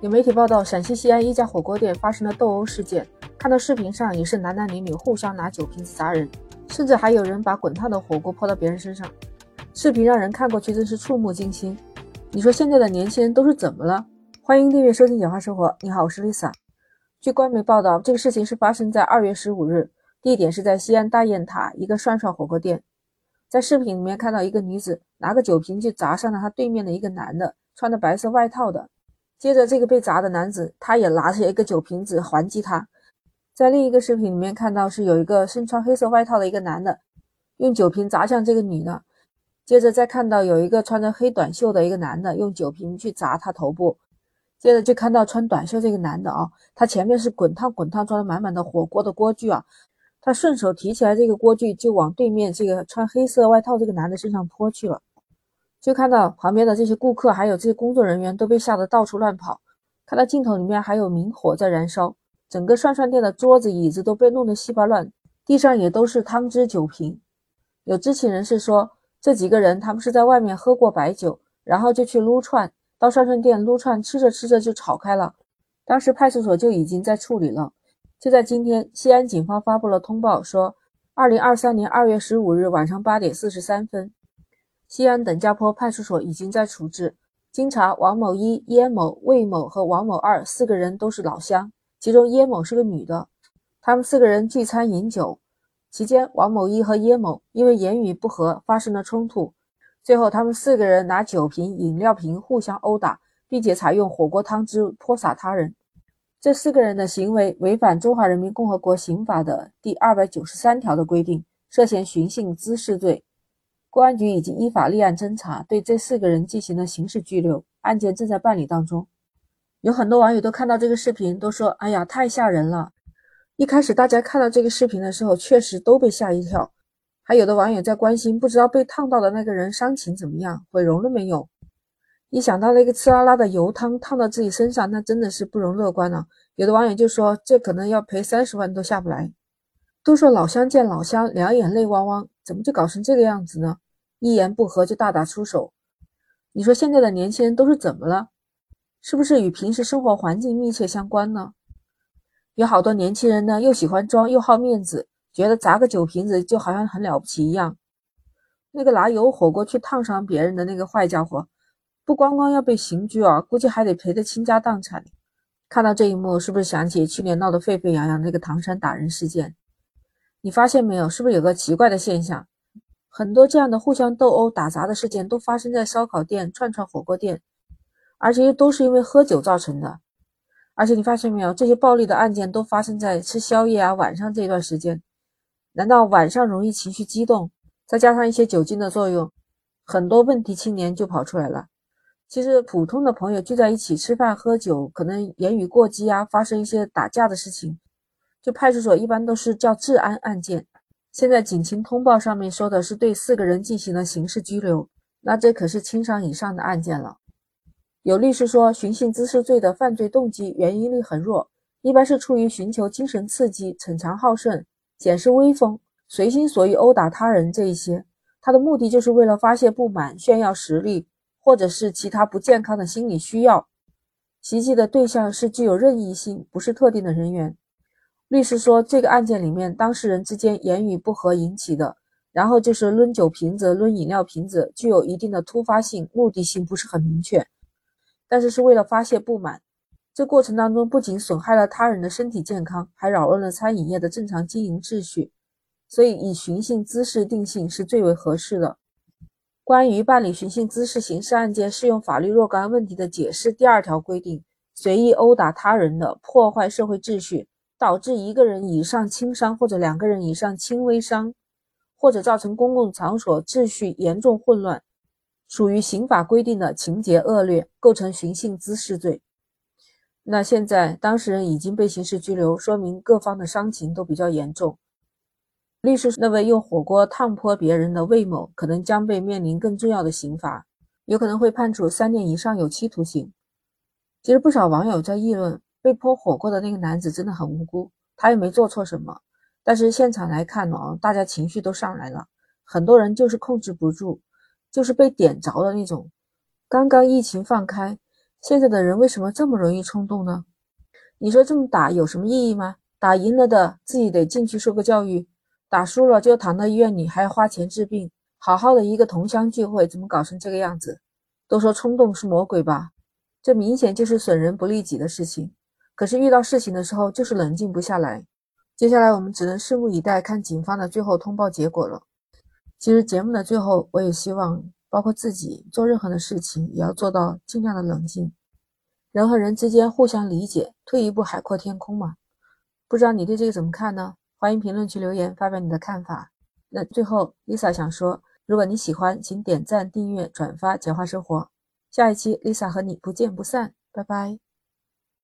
[0.00, 3.04] 有媒体报道，陕西西安一家火锅店发生了斗殴事件。
[3.36, 6.28] 看到视频上也是男男女女互相拿酒瓶子砸人，
[6.68, 9.10] 甚至还有人把滚烫的火锅泼到别人身上。
[9.74, 11.76] 视频让人看过去真是触目惊心。
[12.30, 14.06] 你说现在的年轻人都是怎么了？
[14.40, 15.66] 欢迎订阅收听《简化生活》。
[15.80, 16.52] 你好，我是 Lisa。
[17.20, 19.90] 据官媒报道，这个事情是发生在二月十五日，
[20.22, 22.80] 地点是在西安大雁塔一个涮涮火锅店。
[23.48, 28.88] 在视频里面看到一个女子拿个酒瓶就砸伤了她对面的一个男的，穿的白色外套的。
[29.38, 32.88] 接着，这个被砸的男子，他也拿起一个酒瓶子还击他。
[33.54, 36.98] 在另一个视频里面看到，是有一个身穿黑色外套的一个男的，
[37.58, 39.02] 用酒瓶砸向这个女的。
[39.64, 43.96] 接着再看到有一个穿着黑短袖的一个男的，用酒瓶去砸他头部。
[44.58, 49.64] 接着就看到穿短袖这个男的啊，他前面是滚烫滚烫装的满满的火锅的锅具啊，
[50.20, 55.00] 他顺手提起来这个锅具就往对面这个穿黑色外套这个男的身上泼去了。
[55.80, 59.60] 就看到旁边的这些顾客，还有这些工作人员都被吓得到处乱跑。
[60.04, 62.16] 看到镜头里面还有明火在燃烧，
[62.48, 65.12] 整个涮涮店的桌子椅子都被弄得稀巴乱，
[65.44, 67.20] 地上也都是汤汁酒瓶。
[67.84, 75.34] 有知情人士说，这几个人他们是在外面喝过白酒，然后就去撸串，到涮涮店撸串，吃着吃着就吵开了。
[75.84, 77.72] 当时派出所就已经在处理了。
[78.18, 80.74] 就在今天，西安警方发布了通报，说，
[81.14, 84.10] 二零二三年二月十五日晚上八点四十三分。
[84.88, 87.14] 西安等家坡派出所已经在处置。
[87.52, 91.70] 经查，王某一、叶某、魏某和王某二四个人都是老乡，
[92.00, 93.28] 其中叶某是个女的。
[93.80, 95.38] 他们四个人聚餐饮酒
[95.90, 99.52] 期间，王某一和叶某因为言语不合发生了冲突，
[100.02, 105.74] 最后他们四个人拿酒瓶、饮料瓶互相殴打，并且采用火锅汤汁泼洒他人。
[106.40, 113.24] 这四个人的行为违反《中华人民共和国刑法》的第二百九十三条的规定，涉嫌寻衅滋事罪。
[113.90, 119.08] 公安局已经依法立案侦查，对这四个人进行了刑事拘留，案件正在办理当中。
[119.80, 122.90] 有很多网友都看到这个视频，都说：“哎呀，太吓人了！”
[123.56, 126.72] 一开始大家看到这个视频的时候，确实都被吓一跳。
[127.22, 131.48] 还有的网友在关心，不知道被烫到的那个人伤情怎么样，毁容了没有？
[132.30, 136.26] 一想到那个呲啦啦的油汤烫到自己身上，那真的是不容乐观了。
[136.56, 139.32] 有的网友就说：“这可能要赔三十万都下不来。”
[140.08, 143.76] 都说老乡见老乡，两眼泪汪汪，怎么就搞成这个样子呢？
[144.20, 145.74] 一言不合就大打出手，
[146.52, 148.30] 你说现在的年轻人都是怎么了？
[149.02, 151.52] 是不是与平时生活环境密切相关呢？
[152.54, 157.76] 有好多年轻人呢，又喜欢装又好面子，觉得砸个酒瓶子就好像很了不起一样。
[158.70, 161.46] 那个拿油火锅去烫伤别人的那个坏家伙，
[162.06, 165.04] 不光光要被刑拘啊，估计还得赔得倾家荡产。
[165.68, 169.54] 看到这一幕，是不是想起去年闹得沸沸扬扬那个唐山打人事件？
[170.40, 171.08] 你发现没有？
[171.08, 172.46] 是不是有个奇怪的现象？
[173.08, 177.42] 很多这样的互相斗殴、打砸的事件都发生在烧烤店、串串火锅店，
[178.18, 179.98] 而且都是因为喝酒造成的。
[180.74, 185.02] 而且你发现没有，这些暴力的案件都发生在吃宵夜啊、晚上这段时间。
[185.72, 187.50] 难道晚上容易情绪激动，
[187.86, 189.30] 再加上一些酒精的作用，
[189.84, 191.66] 很多问题青年就跑出来了？
[192.28, 197.80] 其实普通的朋友聚在一起吃饭喝酒，可能言语过激啊，发生一些打架的事情，
[198.48, 200.64] 就派出所一般都是叫治安案件。
[201.12, 204.88] 现在警情通报上面说的是对四个人进行了刑事拘留，
[205.20, 207.18] 那这可是轻伤以上的案件了。
[208.04, 211.50] 有律师说，寻衅滋事罪的犯罪动机原因率很弱，
[211.82, 214.64] 一般是出于寻求精神刺激、逞强好胜、
[214.98, 218.06] 显示威风、随心所欲殴打他人这一些，
[218.40, 221.06] 他的目的就是为了发泄不满、炫耀实力，
[221.38, 223.68] 或者是其他不健康的心理需要。
[224.40, 227.54] 袭击的对象是具有任意性，不是特定的人员。
[228.28, 231.96] 律师说，这个案件里面当事人之间言语不合引起的，
[232.30, 237.46] 然后就是抡酒瓶子、抡饮料瓶子，具有一定的突发性，目的性不是很明确，
[238.28, 239.62] 但是是为了发泄不满。
[240.12, 245.32] 这过程当中不仅损害了他人的身体健康，还扰乱了餐饮业的正常经营秩序，
[245.88, 248.76] 所以以寻衅滋事定性是最为合适的。
[249.64, 257.48] 关于办理寻衅滋事刑事案件适用法律若干问题的解释第二条规定，随意殴打他人的，破坏社会秩序。
[257.78, 261.32] 导致一个人以上轻伤或者两个人以上轻微伤，
[261.96, 264.82] 或者造成公共场所秩序严重混乱，
[265.46, 269.22] 属于刑法规定的情节恶劣，构成寻衅滋事罪。
[270.24, 274.76] 那现在当事人已经被刑事拘留，说明各方的伤情都比较严重。
[275.80, 280.66] 律师认为，用火锅烫泼别人的魏某可能将被面临更重要的刑罚，
[281.04, 283.32] 有可能会判处三年以上有期徒刑。
[284.22, 285.60] 其实不少网友在议论。
[285.80, 289.20] 被泼火锅的那个男子真的很无辜，他又没做错什么。
[289.62, 292.26] 但是现场来看呢，大家情绪都上来了，
[292.64, 294.20] 很多人就是控制不住，
[294.70, 296.10] 就是被点着的那种。
[296.68, 297.98] 刚刚疫情放开，
[298.42, 300.44] 现在的人为什么这么容易冲动呢？
[301.18, 302.76] 你说这么打有什么意义吗？
[302.98, 305.28] 打赢了的自己得进去受个教育，
[305.68, 308.10] 打输了就躺到医院里还要花钱治病。
[308.38, 311.00] 好好的一个同乡聚会，怎么搞成这个样子？
[311.46, 312.90] 都说冲动是魔鬼吧，
[313.42, 315.52] 这明显就是损人不利己的事情。
[315.98, 318.24] 可是遇到事情的时候，就是冷静不下来。
[318.76, 322.00] 接下来我们只能拭目以待，看警方的最后通报结果了。
[322.78, 328.32] 其实节目的最后，我也希望，包括自己做任何的事情，也要做到尽量的冷静。
[329.10, 332.14] 人和人之间互相理解，退一步海阔天空嘛。
[332.86, 334.14] 不知道你对这个怎么看呢？
[334.38, 336.30] 欢迎评论区留言发表你的看法。
[336.68, 341.40] 那最后，Lisa 想说，如果你喜欢，请点赞、订阅、转发《简化生活》。
[341.90, 343.74] 下一期，Lisa 和你不见不散。
[343.90, 344.47] 拜拜。